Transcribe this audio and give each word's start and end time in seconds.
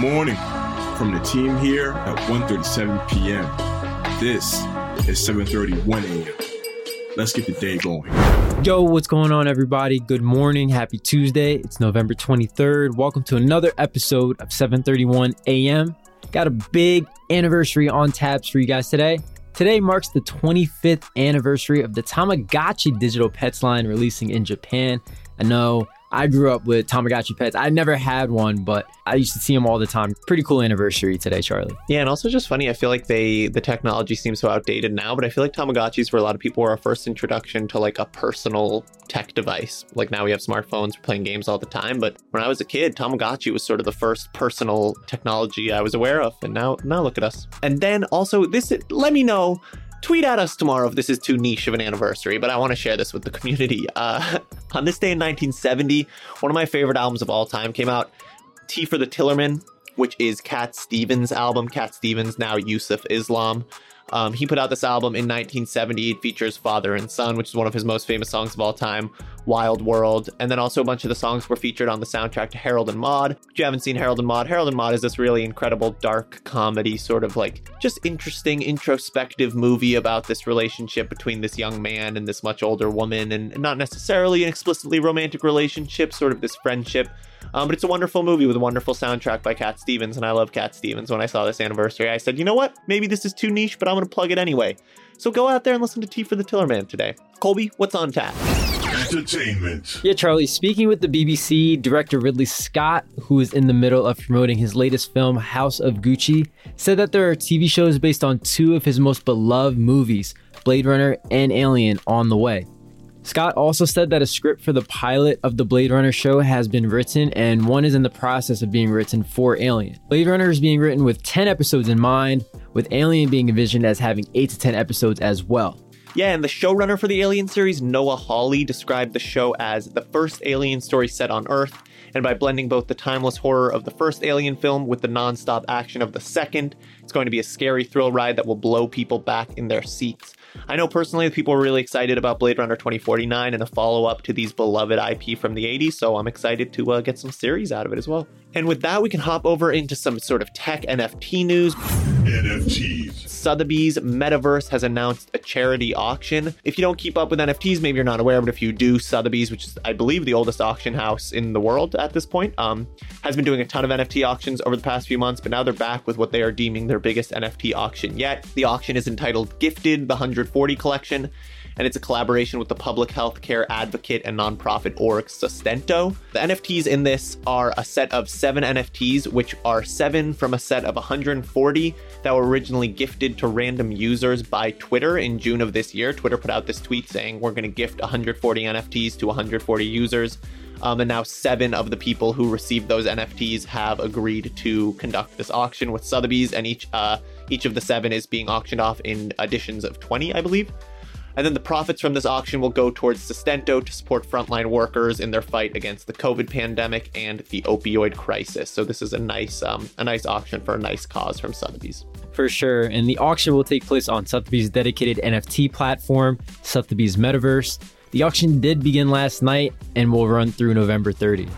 morning 0.00 0.36
from 0.96 1.12
the 1.12 1.20
team 1.20 1.58
here 1.58 1.92
at 1.92 2.16
1.37 2.30 3.06
p.m. 3.10 3.44
This 4.18 4.54
is 5.06 5.20
7.31 5.28 6.04
a.m. 6.04 6.34
Let's 7.18 7.34
get 7.34 7.44
the 7.44 7.52
day 7.52 7.76
going. 7.76 8.10
Yo, 8.64 8.80
what's 8.80 9.06
going 9.06 9.30
on, 9.30 9.46
everybody? 9.46 10.00
Good 10.00 10.22
morning. 10.22 10.70
Happy 10.70 10.98
Tuesday. 10.98 11.56
It's 11.56 11.80
November 11.80 12.14
23rd. 12.14 12.96
Welcome 12.96 13.24
to 13.24 13.36
another 13.36 13.72
episode 13.76 14.40
of 14.40 14.50
731 14.50 15.34
a.m. 15.46 15.94
Got 16.32 16.46
a 16.46 16.50
big 16.50 17.06
anniversary 17.28 17.90
on 17.90 18.10
taps 18.10 18.48
for 18.48 18.58
you 18.58 18.66
guys 18.66 18.88
today. 18.88 19.18
Today 19.52 19.80
marks 19.80 20.08
the 20.08 20.22
25th 20.22 21.10
anniversary 21.18 21.82
of 21.82 21.92
the 21.92 22.02
Tamagotchi 22.02 22.98
digital 22.98 23.28
pets 23.28 23.62
line 23.62 23.86
releasing 23.86 24.30
in 24.30 24.46
Japan. 24.46 24.98
I 25.38 25.42
know 25.42 25.86
I 26.12 26.26
grew 26.26 26.50
up 26.50 26.64
with 26.64 26.86
Tamagotchi 26.86 27.36
pets. 27.36 27.54
I 27.54 27.70
never 27.70 27.96
had 27.96 28.30
one, 28.30 28.64
but 28.64 28.86
I 29.06 29.14
used 29.14 29.32
to 29.34 29.38
see 29.38 29.54
them 29.54 29.66
all 29.66 29.78
the 29.78 29.86
time. 29.86 30.14
Pretty 30.26 30.42
cool 30.42 30.62
anniversary 30.62 31.18
today, 31.18 31.40
Charlie. 31.40 31.74
Yeah, 31.88 32.00
and 32.00 32.08
also 32.08 32.28
just 32.28 32.48
funny. 32.48 32.68
I 32.68 32.72
feel 32.72 32.88
like 32.88 33.06
they 33.06 33.48
the 33.48 33.60
technology 33.60 34.14
seems 34.14 34.40
so 34.40 34.48
outdated 34.48 34.92
now, 34.92 35.14
but 35.14 35.24
I 35.24 35.30
feel 35.30 35.44
like 35.44 35.52
Tamagotchis 35.52 36.10
for 36.10 36.16
a 36.16 36.22
lot 36.22 36.34
of 36.34 36.40
people 36.40 36.62
were 36.62 36.70
our 36.70 36.76
first 36.76 37.06
introduction 37.06 37.68
to 37.68 37.78
like 37.78 37.98
a 37.98 38.06
personal 38.06 38.84
tech 39.08 39.34
device. 39.34 39.84
Like 39.94 40.10
now 40.10 40.24
we 40.24 40.30
have 40.30 40.40
smartphones, 40.40 40.96
we're 40.96 41.02
playing 41.02 41.24
games 41.24 41.48
all 41.48 41.58
the 41.58 41.66
time. 41.66 41.98
But 41.98 42.16
when 42.30 42.42
I 42.42 42.48
was 42.48 42.60
a 42.60 42.64
kid, 42.64 42.96
Tamagotchi 42.96 43.52
was 43.52 43.62
sort 43.62 43.80
of 43.80 43.86
the 43.86 43.92
first 43.92 44.32
personal 44.32 44.94
technology 45.06 45.72
I 45.72 45.80
was 45.80 45.94
aware 45.94 46.20
of, 46.22 46.34
and 46.42 46.52
now 46.52 46.76
now 46.84 47.02
look 47.02 47.18
at 47.18 47.24
us. 47.24 47.46
And 47.62 47.80
then 47.80 48.04
also 48.04 48.46
this, 48.46 48.72
let 48.90 49.12
me 49.12 49.22
know 49.22 49.60
tweet 50.02 50.24
at 50.24 50.38
us 50.38 50.56
tomorrow 50.56 50.88
if 50.88 50.94
this 50.94 51.10
is 51.10 51.18
too 51.18 51.36
niche 51.36 51.66
of 51.66 51.74
an 51.74 51.80
anniversary, 51.80 52.38
but 52.38 52.50
I 52.50 52.56
want 52.56 52.70
to 52.72 52.76
share 52.76 52.96
this 52.96 53.12
with 53.12 53.24
the 53.24 53.30
community. 53.30 53.86
Uh, 53.96 54.38
on 54.72 54.84
this 54.84 54.98
day 54.98 55.12
in 55.12 55.18
1970, 55.18 56.06
one 56.40 56.50
of 56.50 56.54
my 56.54 56.66
favorite 56.66 56.96
albums 56.96 57.22
of 57.22 57.30
all 57.30 57.46
time 57.46 57.72
came 57.72 57.88
out 57.88 58.10
Tea 58.68 58.84
for 58.84 58.98
the 58.98 59.06
Tillerman, 59.06 59.64
which 59.96 60.16
is 60.18 60.40
Cat 60.40 60.76
Stevens' 60.76 61.32
album. 61.32 61.68
Cat 61.68 61.94
Stevens, 61.94 62.38
now 62.38 62.56
Yusuf 62.56 63.04
Islam. 63.10 63.64
Um, 64.12 64.32
he 64.32 64.46
put 64.46 64.58
out 64.58 64.70
this 64.70 64.84
album 64.84 65.14
in 65.14 65.24
1970. 65.24 66.10
It 66.10 66.22
features 66.22 66.56
Father 66.56 66.94
and 66.94 67.10
Son, 67.10 67.36
which 67.36 67.48
is 67.48 67.54
one 67.54 67.66
of 67.66 67.74
his 67.74 67.84
most 67.84 68.06
famous 68.06 68.28
songs 68.28 68.54
of 68.54 68.60
all 68.60 68.72
time, 68.72 69.10
Wild 69.46 69.82
World. 69.82 70.30
And 70.40 70.50
then 70.50 70.58
also 70.58 70.80
a 70.80 70.84
bunch 70.84 71.04
of 71.04 71.08
the 71.08 71.14
songs 71.14 71.48
were 71.48 71.56
featured 71.56 71.88
on 71.88 72.00
the 72.00 72.06
soundtrack 72.06 72.50
to 72.50 72.58
Harold 72.58 72.88
and 72.88 72.98
Maude. 72.98 73.32
If 73.50 73.58
you 73.58 73.64
haven't 73.64 73.80
seen 73.80 73.96
Harold 73.96 74.18
and 74.18 74.26
Maude, 74.26 74.46
Harold 74.46 74.68
and 74.68 74.76
Maude 74.76 74.94
is 74.94 75.02
this 75.02 75.18
really 75.18 75.44
incredible 75.44 75.92
dark 76.00 76.42
comedy, 76.44 76.96
sort 76.96 77.24
of 77.24 77.36
like 77.36 77.68
just 77.80 77.98
interesting 78.04 78.62
introspective 78.62 79.54
movie 79.54 79.94
about 79.94 80.26
this 80.26 80.46
relationship 80.46 81.08
between 81.08 81.40
this 81.40 81.56
young 81.58 81.80
man 81.80 82.16
and 82.16 82.26
this 82.26 82.42
much 82.42 82.62
older 82.62 82.90
woman, 82.90 83.32
and 83.32 83.58
not 83.58 83.78
necessarily 83.78 84.42
an 84.42 84.48
explicitly 84.48 85.00
romantic 85.00 85.44
relationship, 85.44 86.12
sort 86.12 86.32
of 86.32 86.40
this 86.40 86.56
friendship. 86.56 87.08
Um, 87.54 87.68
but 87.68 87.74
it's 87.74 87.84
a 87.84 87.88
wonderful 87.88 88.22
movie 88.22 88.46
with 88.46 88.56
a 88.56 88.60
wonderful 88.60 88.94
soundtrack 88.94 89.42
by 89.42 89.54
Cat 89.54 89.80
Stevens, 89.80 90.16
and 90.16 90.24
I 90.24 90.30
love 90.30 90.52
Cat 90.52 90.74
Stevens. 90.74 91.10
When 91.10 91.20
I 91.20 91.26
saw 91.26 91.44
this 91.44 91.60
anniversary, 91.60 92.08
I 92.08 92.18
said, 92.18 92.38
you 92.38 92.44
know 92.44 92.54
what? 92.54 92.76
Maybe 92.86 93.06
this 93.06 93.24
is 93.24 93.32
too 93.32 93.50
niche, 93.50 93.78
but 93.78 93.88
I'm 93.88 93.99
going 94.00 94.08
to 94.08 94.14
plug 94.14 94.30
it 94.30 94.38
anyway. 94.38 94.76
So 95.18 95.30
go 95.30 95.48
out 95.48 95.64
there 95.64 95.74
and 95.74 95.82
listen 95.82 96.00
to 96.00 96.06
Tea 96.06 96.22
for 96.22 96.36
the 96.36 96.44
Tillerman 96.44 96.88
today. 96.88 97.14
Colby, 97.40 97.70
what's 97.76 97.94
on 97.94 98.10
tap? 98.10 98.34
Entertainment. 99.12 100.00
Yeah, 100.02 100.14
Charlie, 100.14 100.46
speaking 100.46 100.88
with 100.88 101.00
the 101.00 101.08
BBC, 101.08 101.80
director 101.80 102.18
Ridley 102.18 102.46
Scott, 102.46 103.04
who 103.22 103.40
is 103.40 103.52
in 103.52 103.66
the 103.66 103.74
middle 103.74 104.06
of 104.06 104.18
promoting 104.18 104.56
his 104.56 104.74
latest 104.74 105.12
film, 105.12 105.36
House 105.36 105.78
of 105.78 105.96
Gucci, 105.96 106.48
said 106.76 106.98
that 106.98 107.12
there 107.12 107.30
are 107.30 107.34
TV 107.34 107.68
shows 107.68 107.98
based 107.98 108.24
on 108.24 108.38
two 108.40 108.74
of 108.74 108.84
his 108.84 108.98
most 108.98 109.24
beloved 109.24 109.78
movies, 109.78 110.34
Blade 110.64 110.86
Runner 110.86 111.16
and 111.30 111.52
Alien, 111.52 111.98
on 112.06 112.28
the 112.28 112.36
way. 112.36 112.66
Scott 113.22 113.54
also 113.54 113.84
said 113.84 114.10
that 114.10 114.22
a 114.22 114.26
script 114.26 114.62
for 114.62 114.72
the 114.72 114.82
pilot 114.82 115.38
of 115.42 115.56
the 115.56 115.64
Blade 115.64 115.90
Runner 115.90 116.10
show 116.10 116.40
has 116.40 116.68
been 116.68 116.88
written, 116.88 117.32
and 117.34 117.66
one 117.66 117.84
is 117.84 117.94
in 117.94 118.02
the 118.02 118.10
process 118.10 118.62
of 118.62 118.70
being 118.70 118.90
written 118.90 119.22
for 119.22 119.58
Alien. 119.58 119.98
Blade 120.08 120.26
Runner 120.26 120.50
is 120.50 120.58
being 120.58 120.80
written 120.80 121.04
with 121.04 121.22
10 121.22 121.46
episodes 121.46 121.88
in 121.88 122.00
mind, 122.00 122.44
with 122.72 122.88
Alien 122.92 123.28
being 123.30 123.48
envisioned 123.48 123.84
as 123.84 123.98
having 123.98 124.24
8 124.34 124.50
to 124.50 124.58
10 124.58 124.74
episodes 124.74 125.20
as 125.20 125.44
well. 125.44 125.78
Yeah, 126.14 126.34
and 126.34 126.42
the 126.42 126.48
showrunner 126.48 126.98
for 126.98 127.06
the 127.06 127.20
Alien 127.22 127.46
series, 127.46 127.80
Noah 127.80 128.16
Hawley, 128.16 128.64
described 128.64 129.12
the 129.12 129.20
show 129.20 129.54
as 129.60 129.90
the 129.90 130.00
first 130.00 130.42
Alien 130.44 130.80
story 130.80 131.06
set 131.06 131.30
on 131.30 131.46
Earth, 131.48 131.80
and 132.14 132.24
by 132.24 132.34
blending 132.34 132.68
both 132.68 132.88
the 132.88 132.96
timeless 132.96 133.36
horror 133.36 133.72
of 133.72 133.84
the 133.84 133.92
first 133.92 134.24
Alien 134.24 134.56
film 134.56 134.88
with 134.88 135.02
the 135.02 135.08
non 135.08 135.36
stop 135.36 135.64
action 135.68 136.02
of 136.02 136.12
the 136.12 136.20
second, 136.20 136.74
it's 137.00 137.12
going 137.12 137.26
to 137.26 137.30
be 137.30 137.38
a 137.38 137.44
scary 137.44 137.84
thrill 137.84 138.10
ride 138.10 138.34
that 138.36 138.46
will 138.46 138.56
blow 138.56 138.88
people 138.88 139.20
back 139.20 139.56
in 139.56 139.68
their 139.68 139.84
seats. 139.84 140.34
I 140.68 140.74
know 140.74 140.88
personally 140.88 141.28
that 141.28 141.34
people 141.34 141.54
are 141.54 141.60
really 141.60 141.80
excited 141.80 142.18
about 142.18 142.40
Blade 142.40 142.58
Runner 142.58 142.74
2049 142.74 143.54
and 143.54 143.62
a 143.62 143.66
follow 143.66 144.06
up 144.06 144.22
to 144.22 144.32
these 144.32 144.52
beloved 144.52 144.98
IP 144.98 145.38
from 145.38 145.54
the 145.54 145.64
80s, 145.64 145.92
so 145.92 146.16
I'm 146.16 146.26
excited 146.26 146.72
to 146.72 146.90
uh, 146.90 147.00
get 147.02 147.20
some 147.20 147.30
series 147.30 147.70
out 147.70 147.86
of 147.86 147.92
it 147.92 147.98
as 147.98 148.08
well. 148.08 148.26
And 148.52 148.66
with 148.66 148.82
that, 148.82 149.00
we 149.00 149.08
can 149.08 149.20
hop 149.20 149.46
over 149.46 149.70
into 149.70 149.94
some 149.94 150.18
sort 150.18 150.42
of 150.42 150.52
tech 150.54 150.82
NFT 150.82 151.46
news. 151.46 151.76
NFTs. 151.76 152.99
Sotheby's 153.40 153.96
Metaverse 153.96 154.68
has 154.68 154.82
announced 154.82 155.30
a 155.32 155.38
charity 155.38 155.94
auction. 155.94 156.54
If 156.62 156.76
you 156.76 156.82
don't 156.82 156.98
keep 156.98 157.16
up 157.16 157.30
with 157.30 157.38
NFTs, 157.38 157.80
maybe 157.80 157.96
you're 157.96 158.04
not 158.04 158.20
aware, 158.20 158.38
but 158.42 158.50
if 158.50 158.60
you 158.60 158.70
do, 158.70 158.98
Sotheby's, 158.98 159.50
which 159.50 159.66
is, 159.66 159.78
I 159.82 159.94
believe, 159.94 160.26
the 160.26 160.34
oldest 160.34 160.60
auction 160.60 160.92
house 160.92 161.32
in 161.32 161.54
the 161.54 161.60
world 161.60 161.94
at 161.94 162.12
this 162.12 162.26
point, 162.26 162.52
um, 162.58 162.86
has 163.22 163.36
been 163.36 163.46
doing 163.46 163.62
a 163.62 163.64
ton 163.64 163.82
of 163.82 163.90
NFT 163.90 164.28
auctions 164.28 164.60
over 164.66 164.76
the 164.76 164.82
past 164.82 165.08
few 165.08 165.16
months, 165.16 165.40
but 165.40 165.50
now 165.50 165.62
they're 165.62 165.72
back 165.72 166.06
with 166.06 166.18
what 166.18 166.32
they 166.32 166.42
are 166.42 166.52
deeming 166.52 166.86
their 166.86 166.98
biggest 166.98 167.30
NFT 167.30 167.74
auction 167.74 168.18
yet. 168.18 168.46
The 168.54 168.64
auction 168.64 168.94
is 168.94 169.08
entitled 169.08 169.58
Gifted, 169.58 170.06
the 170.06 170.14
140 170.14 170.76
collection 170.76 171.30
and 171.80 171.86
it's 171.86 171.96
a 171.96 172.00
collaboration 172.00 172.58
with 172.58 172.68
the 172.68 172.74
public 172.74 173.10
health 173.10 173.40
care 173.40 173.64
advocate 173.72 174.20
and 174.26 174.38
nonprofit 174.38 174.92
org 175.00 175.30
Sustento. 175.30 176.14
The 176.34 176.38
NFTs 176.40 176.86
in 176.86 177.04
this 177.04 177.38
are 177.46 177.72
a 177.78 177.82
set 177.82 178.12
of 178.12 178.28
seven 178.28 178.64
NFTs, 178.64 179.28
which 179.28 179.56
are 179.64 179.82
seven 179.82 180.34
from 180.34 180.52
a 180.52 180.58
set 180.58 180.84
of 180.84 180.94
140 180.94 181.94
that 182.22 182.34
were 182.34 182.46
originally 182.46 182.86
gifted 182.86 183.38
to 183.38 183.46
random 183.46 183.90
users 183.92 184.42
by 184.42 184.72
Twitter 184.72 185.16
in 185.16 185.38
June 185.38 185.62
of 185.62 185.72
this 185.72 185.94
year. 185.94 186.12
Twitter 186.12 186.36
put 186.36 186.50
out 186.50 186.66
this 186.66 186.82
tweet 186.82 187.08
saying, 187.08 187.40
We're 187.40 187.52
going 187.52 187.62
to 187.62 187.68
gift 187.68 188.02
140 188.02 188.62
NFTs 188.62 189.16
to 189.16 189.26
140 189.26 189.82
users. 189.82 190.36
Um, 190.82 191.00
and 191.00 191.08
now 191.08 191.22
seven 191.22 191.72
of 191.72 191.88
the 191.88 191.96
people 191.96 192.34
who 192.34 192.50
received 192.50 192.88
those 192.88 193.06
NFTs 193.06 193.64
have 193.64 194.00
agreed 194.00 194.52
to 194.56 194.92
conduct 194.94 195.38
this 195.38 195.50
auction 195.50 195.92
with 195.92 196.04
Sotheby's, 196.04 196.52
and 196.52 196.66
each 196.66 196.88
uh, 196.92 197.18
each 197.48 197.64
of 197.64 197.74
the 197.74 197.80
seven 197.80 198.12
is 198.12 198.26
being 198.26 198.48
auctioned 198.48 198.80
off 198.80 199.00
in 199.00 199.32
editions 199.38 199.84
of 199.84 199.98
20, 199.98 200.34
I 200.34 200.40
believe. 200.40 200.70
And 201.36 201.46
then 201.46 201.54
the 201.54 201.60
profits 201.60 202.00
from 202.00 202.14
this 202.14 202.26
auction 202.26 202.60
will 202.60 202.70
go 202.70 202.90
towards 202.90 203.20
Sustento 203.20 203.80
to 203.80 203.92
support 203.92 204.28
frontline 204.28 204.66
workers 204.66 205.20
in 205.20 205.30
their 205.30 205.42
fight 205.42 205.76
against 205.76 206.06
the 206.06 206.12
COVID 206.12 206.50
pandemic 206.50 207.10
and 207.14 207.40
the 207.50 207.62
opioid 207.62 208.16
crisis. 208.16 208.70
So 208.70 208.84
this 208.84 209.02
is 209.02 209.12
a 209.12 209.18
nice, 209.18 209.62
um, 209.62 209.88
a 209.98 210.04
nice 210.04 210.26
auction 210.26 210.60
for 210.60 210.74
a 210.74 210.78
nice 210.78 211.06
cause 211.06 211.38
from 211.38 211.52
Sotheby's. 211.52 212.04
For 212.32 212.48
sure, 212.48 212.82
and 212.82 213.08
the 213.08 213.18
auction 213.18 213.54
will 213.54 213.64
take 213.64 213.84
place 213.84 214.08
on 214.08 214.26
Sotheby's 214.26 214.70
dedicated 214.70 215.22
NFT 215.24 215.72
platform, 215.72 216.38
Sotheby's 216.62 217.16
Metaverse. 217.16 217.78
The 218.12 218.22
auction 218.22 218.60
did 218.60 218.82
begin 218.82 219.10
last 219.10 219.42
night 219.42 219.72
and 219.94 220.12
will 220.12 220.28
run 220.28 220.50
through 220.50 220.74
November 220.74 221.12
30 221.12 221.48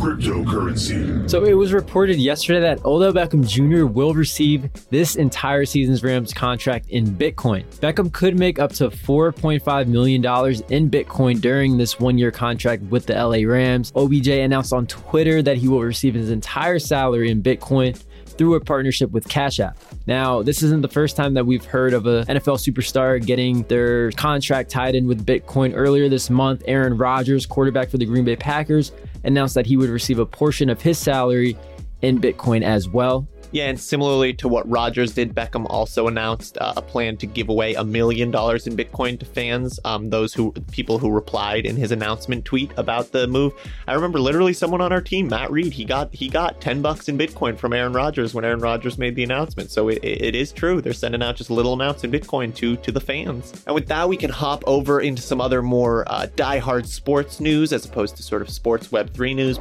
cryptocurrency. 0.00 1.28
So 1.28 1.44
it 1.44 1.52
was 1.52 1.74
reported 1.74 2.16
yesterday 2.16 2.60
that 2.60 2.84
Odell 2.86 3.12
Beckham 3.12 3.46
Jr. 3.46 3.84
will 3.84 4.14
receive 4.14 4.70
this 4.88 5.16
entire 5.16 5.66
season's 5.66 6.02
Rams 6.02 6.32
contract 6.32 6.88
in 6.88 7.06
Bitcoin. 7.06 7.64
Beckham 7.76 8.10
could 8.10 8.38
make 8.38 8.58
up 8.58 8.72
to 8.72 8.88
$4.5 8.88 9.86
million 9.88 10.24
in 10.70 10.90
Bitcoin 10.90 11.40
during 11.40 11.76
this 11.76 12.00
one 12.00 12.16
year 12.16 12.30
contract 12.30 12.82
with 12.84 13.06
the 13.06 13.14
LA 13.14 13.46
Rams. 13.46 13.92
OBJ 13.94 14.28
announced 14.28 14.72
on 14.72 14.86
Twitter 14.86 15.42
that 15.42 15.58
he 15.58 15.68
will 15.68 15.82
receive 15.82 16.14
his 16.14 16.30
entire 16.30 16.78
salary 16.78 17.30
in 17.30 17.42
Bitcoin 17.42 18.02
through 18.40 18.54
a 18.54 18.60
partnership 18.60 19.10
with 19.10 19.28
Cash 19.28 19.60
App. 19.60 19.76
Now, 20.06 20.42
this 20.42 20.62
isn't 20.62 20.80
the 20.80 20.88
first 20.88 21.14
time 21.14 21.34
that 21.34 21.44
we've 21.44 21.64
heard 21.66 21.92
of 21.92 22.06
a 22.06 22.24
NFL 22.24 22.56
superstar 22.56 23.22
getting 23.22 23.64
their 23.64 24.10
contract 24.12 24.70
tied 24.70 24.94
in 24.94 25.06
with 25.06 25.26
Bitcoin. 25.26 25.72
Earlier 25.74 26.08
this 26.08 26.30
month, 26.30 26.62
Aaron 26.66 26.96
Rodgers, 26.96 27.44
quarterback 27.44 27.90
for 27.90 27.98
the 27.98 28.06
Green 28.06 28.24
Bay 28.24 28.36
Packers, 28.36 28.92
announced 29.24 29.54
that 29.54 29.66
he 29.66 29.76
would 29.76 29.90
receive 29.90 30.18
a 30.18 30.26
portion 30.26 30.70
of 30.70 30.80
his 30.80 30.98
salary 30.98 31.56
in 32.02 32.20
Bitcoin 32.20 32.62
as 32.62 32.88
well. 32.88 33.28
Yeah, 33.52 33.64
and 33.64 33.80
similarly 33.80 34.32
to 34.34 34.48
what 34.48 34.68
Rodgers 34.70 35.12
did, 35.12 35.34
Beckham 35.34 35.66
also 35.68 36.06
announced 36.06 36.56
uh, 36.58 36.74
a 36.76 36.82
plan 36.82 37.16
to 37.16 37.26
give 37.26 37.48
away 37.48 37.74
a 37.74 37.82
million 37.82 38.30
dollars 38.30 38.66
in 38.66 38.76
Bitcoin 38.76 39.18
to 39.18 39.26
fans. 39.26 39.80
Um, 39.84 40.10
those 40.10 40.32
who 40.32 40.52
people 40.70 40.98
who 40.98 41.10
replied 41.10 41.66
in 41.66 41.74
his 41.74 41.90
announcement 41.90 42.44
tweet 42.44 42.70
about 42.76 43.10
the 43.10 43.26
move. 43.26 43.52
I 43.88 43.94
remember 43.94 44.20
literally 44.20 44.52
someone 44.52 44.80
on 44.80 44.92
our 44.92 45.00
team, 45.00 45.28
Matt 45.28 45.50
Reed, 45.50 45.72
he 45.72 45.84
got 45.84 46.14
he 46.14 46.28
got 46.28 46.60
ten 46.60 46.80
bucks 46.80 47.08
in 47.08 47.18
Bitcoin 47.18 47.58
from 47.58 47.72
Aaron 47.72 47.92
Rodgers 47.92 48.34
when 48.34 48.44
Aaron 48.44 48.60
Rodgers 48.60 48.98
made 48.98 49.16
the 49.16 49.24
announcement. 49.24 49.70
So 49.70 49.88
it, 49.88 49.98
it 50.02 50.36
is 50.36 50.52
true. 50.52 50.80
They're 50.80 50.92
sending 50.92 51.22
out 51.22 51.36
just 51.36 51.50
little 51.50 51.72
amounts 51.72 52.04
in 52.04 52.12
Bitcoin 52.12 52.54
to 52.56 52.76
to 52.76 52.92
the 52.92 53.00
fans. 53.00 53.52
And 53.66 53.74
with 53.74 53.88
that, 53.88 54.08
we 54.08 54.16
can 54.16 54.30
hop 54.30 54.62
over 54.66 55.00
into 55.00 55.22
some 55.22 55.40
other 55.40 55.60
more 55.60 56.04
uh, 56.06 56.28
diehard 56.36 56.86
sports 56.86 57.40
news 57.40 57.72
as 57.72 57.84
opposed 57.84 58.16
to 58.16 58.22
sort 58.22 58.42
of 58.42 58.50
sports 58.50 58.92
Web 58.92 59.12
three 59.12 59.34
news. 59.34 59.58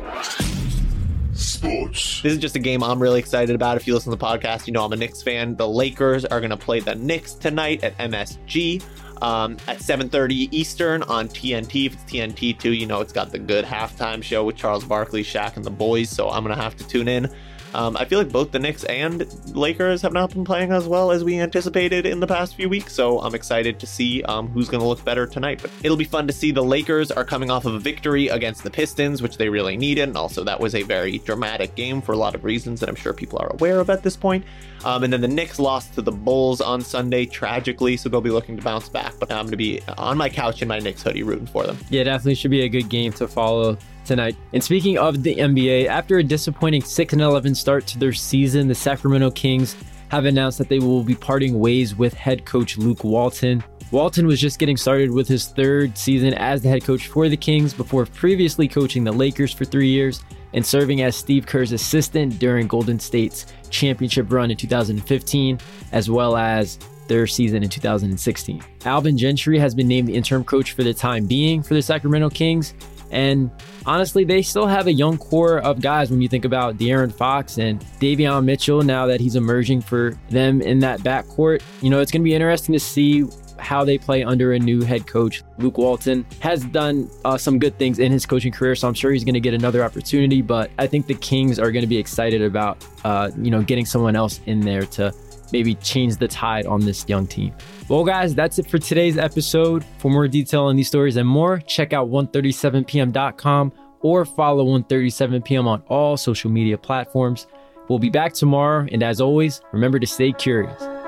Sports. 1.34 2.22
This 2.22 2.34
is 2.34 2.38
just 2.40 2.56
a 2.56 2.60
game 2.60 2.84
I'm 2.84 3.02
really 3.02 3.20
excited 3.20 3.56
about. 3.56 3.78
If 3.78 3.88
you 3.88 3.94
listen 3.94 4.12
to 4.12 4.18
the 4.18 4.26
podcast, 4.26 4.68
you 4.68 4.74
know 4.74 4.84
I'm 4.84 4.94
a 4.94 4.96
Knicks 4.96 5.22
fan. 5.22 5.56
The 5.56 5.68
Lakers 5.68 6.26
are 6.26 6.40
going 6.40 6.50
to 6.50 6.58
play 6.58 6.80
the 6.80 6.96
Knicks 6.96 7.34
tonight 7.34 7.84
at 7.84 7.98
MSG 7.98 8.84
um, 9.22 9.58
at 9.68 9.78
7.30 9.78 10.50
Eastern 10.52 11.04
on 11.04 11.28
TNT. 11.28 11.86
If 11.86 11.94
it's 11.94 12.04
TNT 12.04 12.58
too, 12.58 12.74
you 12.74 12.86
know 12.86 13.02
it's 13.02 13.14
got 13.14 13.31
the 13.31 13.40
good 13.40 13.66
halftime 13.66 14.24
show 14.24 14.44
with 14.44 14.56
Charles 14.56 14.84
Barkley, 14.84 15.24
Shaq, 15.24 15.56
and 15.56 15.66
the 15.66 15.72
boys, 15.72 16.10
so 16.10 16.30
I'm 16.30 16.44
going 16.44 16.56
to 16.56 16.62
have 16.62 16.76
to 16.78 16.88
tune 16.88 17.08
in. 17.08 17.30
Um, 17.74 17.95
I 17.98 18.06
feel 18.06 18.19
like 18.19 18.31
both 18.31 18.51
the 18.51 18.60
Knicks 18.60 18.83
and 18.86 19.25
Lakers 19.56 20.01
have 20.01 20.13
not 20.13 20.31
been 20.31 20.44
playing 20.44 20.71
as 20.71 20.88
well 20.88 21.12
as 21.12 21.24
we 21.24 21.39
anticipated 21.39 22.06
in 22.06 22.19
the 22.19 22.27
past 22.27 22.56
few 22.56 22.68
weeks, 22.68 22.94
so 22.94 23.19
I'm 23.19 23.36
excited 23.36 23.80
to 23.80 23.86
see 23.86 24.24
um, 24.24 24.48
who's 24.48 24.69
going 24.69 24.81
to 24.81 24.88
look 24.88 25.04
better 25.06 25.27
tonight. 25.27 25.62
But 25.62 25.71
it'll 25.83 25.98
be 25.98 26.06
fun 26.06 26.27
to 26.27 26.33
see 26.33 26.51
the 26.51 26.63
Lakers 26.63 27.12
are 27.12 27.24
coming 27.24 27.51
off 27.51 27.66
of 27.66 27.75
a 27.75 27.80
victory 27.80 28.27
against 28.27 28.63
the 28.63 28.71
Pistons, 28.71 29.21
which 29.21 29.38
they 29.38 29.50
really 29.50 29.77
needed, 29.77 30.07
and 30.07 30.18
also 30.18 30.44
that 30.44 30.60
was 30.60 30.75
a 30.75 30.83
very 30.83 31.19
dramatic 31.19 31.75
game 31.75 32.01
for 32.01 32.13
a 32.13 32.18
lot 32.18 32.36
of 32.36 32.44
reasons 32.44 32.80
that 32.80 32.89
I'm 32.89 32.95
sure 32.95 33.13
people 33.13 33.39
are 33.39 33.51
aware 33.54 33.80
of 33.80 33.89
at 33.89 34.04
this 34.04 34.16
point. 34.18 34.45
Um, 34.83 35.04
and 35.04 35.12
then 35.12 35.21
the 35.21 35.27
Knicks 35.27 35.60
lost 35.60 35.94
to 35.95 36.01
the 36.01 36.12
Bulls 36.12 36.62
on 36.62 36.81
Sunday 36.81 37.25
tragically, 37.25 37.98
so 37.98 38.10
they'll 38.10 38.21
be 38.21 38.30
looking 38.30 38.57
to 38.57 38.63
bounce 38.63 38.89
back. 38.89 39.13
But 39.19 39.31
I'm 39.31 39.45
going 39.45 39.51
to 39.51 39.57
be 39.57 39.81
on 39.98 40.18
my 40.18 40.30
couch 40.30 40.62
in 40.62 40.68
my 40.68 40.80
Knicks 40.80 41.04
hoodie 41.04 41.24
rooting 41.24 41.48
for 41.48 41.66
them. 41.66 41.77
Yeah, 41.89 42.04
definitely 42.04 42.36
should 42.36 42.51
be 42.51 42.62
a 42.62 42.69
good 42.69 42.89
game 42.89 43.12
to 43.13 43.27
follow 43.27 43.77
tonight. 44.09 44.35
And 44.53 44.63
speaking 44.63 44.97
of 44.97 45.23
the 45.23 45.35
NBA, 45.35 45.85
after 45.85 46.17
a 46.17 46.23
disappointing 46.23 46.81
6 46.81 47.13
11 47.13 47.56
start 47.56 47.88
to 47.88 48.00
their 48.00 48.11
season, 48.11 48.67
the 48.67 48.75
Sacramento 48.75 49.31
Kings 49.31 49.75
have 50.09 50.25
announced 50.25 50.57
that 50.57 50.67
they 50.67 50.79
will 50.79 51.03
be 51.03 51.15
parting 51.15 51.59
ways 51.59 51.95
with 51.95 52.13
head 52.15 52.44
coach 52.44 52.77
Luke 52.77 53.03
Walton. 53.03 53.63
Walton 53.91 54.25
was 54.25 54.41
just 54.41 54.57
getting 54.57 54.77
started 54.77 55.11
with 55.11 55.27
his 55.27 55.47
third 55.47 55.95
season 55.95 56.33
as 56.33 56.61
the 56.61 56.69
head 56.69 56.83
coach 56.83 57.07
for 57.07 57.29
the 57.29 57.38
Kings 57.38 57.71
before 57.71 58.06
previously 58.07 58.67
coaching 58.67 59.03
the 59.03 59.11
Lakers 59.11 59.53
for 59.53 59.63
three 59.63 59.88
years 59.88 60.23
and 60.53 60.65
serving 60.65 61.03
as 61.03 61.15
Steve 61.15 61.45
Kerr's 61.45 61.71
assistant 61.71 62.39
during 62.39 62.67
Golden 62.67 63.00
State's 63.00 63.45
championship 63.69 64.31
run 64.31 64.50
in 64.50 64.57
2015, 64.57 65.59
as 65.91 66.09
well 66.09 66.35
as 66.35 66.79
their 67.07 67.27
season 67.27 67.61
in 67.61 67.69
2016. 67.69 68.63
Alvin 68.85 69.17
Gentry 69.17 69.59
has 69.59 69.75
been 69.75 69.88
named 69.88 70.07
the 70.07 70.15
interim 70.15 70.44
coach 70.44 70.71
for 70.71 70.83
the 70.83 70.94
time 70.94 71.27
being 71.27 71.61
for 71.61 71.75
the 71.75 71.81
Sacramento 71.81 72.29
Kings. 72.29 72.73
And 73.11 73.50
honestly, 73.85 74.23
they 74.23 74.41
still 74.41 74.67
have 74.67 74.88
a 74.88 74.94
young 74.94 75.17
core 75.17 75.59
of 75.59 75.81
guys 75.81 76.11
when 76.11 76.21
you 76.21 76.27
think 76.27 76.45
about 76.45 76.77
De'Aaron 76.77 77.13
Fox 77.13 77.57
and 77.57 77.79
Davion 78.00 78.44
Mitchell 78.44 78.81
now 78.81 79.06
that 79.07 79.19
he's 79.19 79.35
emerging 79.35 79.81
for 79.81 80.17
them 80.29 80.61
in 80.61 80.79
that 80.79 81.00
backcourt. 81.01 81.61
You 81.81 81.89
know, 81.89 82.00
it's 82.00 82.11
going 82.11 82.21
to 82.21 82.25
be 82.25 82.33
interesting 82.33 82.73
to 82.73 82.79
see 82.79 83.25
how 83.57 83.83
they 83.83 83.97
play 83.97 84.23
under 84.23 84.53
a 84.53 84.59
new 84.59 84.81
head 84.81 85.06
coach. 85.06 85.44
Luke 85.57 85.77
Walton 85.77 86.25
has 86.39 86.63
done 86.63 87.09
uh, 87.25 87.38
some 87.38 87.59
good 87.59 87.77
things 87.77 88.00
in 88.00 88.11
his 88.11 88.25
coaching 88.25 88.51
career, 88.51 88.75
so 88.75 88.88
I'm 88.88 88.94
sure 88.94 89.11
he's 89.11 89.25
going 89.25 89.33
to 89.33 89.39
get 89.39 89.53
another 89.53 89.83
opportunity. 89.83 90.41
But 90.41 90.71
I 90.79 90.88
think 90.88 91.07
the 91.07 91.15
Kings 91.15 91.59
are 91.59 91.71
going 91.71 91.83
to 91.83 91.88
be 91.88 91.97
excited 91.97 92.41
about, 92.41 92.85
uh, 93.03 93.31
you 93.38 93.51
know, 93.51 93.61
getting 93.61 93.85
someone 93.85 94.15
else 94.15 94.39
in 94.45 94.61
there 94.61 94.83
to 94.83 95.13
maybe 95.51 95.75
change 95.75 96.18
the 96.18 96.28
tide 96.28 96.66
on 96.66 96.81
this 96.81 97.06
young 97.07 97.28
team. 97.28 97.54
Well, 97.88 98.04
guys, 98.04 98.36
that's 98.36 98.60
it 98.60 98.68
for 98.68 98.78
today's 98.78 99.18
episode. 99.18 99.84
For 99.98 100.12
more 100.12 100.28
detail 100.28 100.66
on 100.66 100.75
these 100.75 100.88
stories 100.88 101.18
and 101.18 101.28
more, 101.28 101.60
check 101.60 101.94
out 101.94 102.10
137pm.com 102.10 103.72
or 104.01 104.25
follow 104.25 104.66
137pm 104.66 105.66
on 105.66 105.81
all 105.88 106.18
social 106.18 106.50
media 106.50 106.78
platforms. 106.78 107.48
We'll 107.90 108.00
be 108.00 108.10
back 108.10 108.34
tomorrow, 108.34 108.88
and 108.92 109.01
as 109.01 109.19
always, 109.19 109.62
remember 109.72 110.00
to 110.00 110.07
stay 110.07 110.31
curious. 110.31 110.99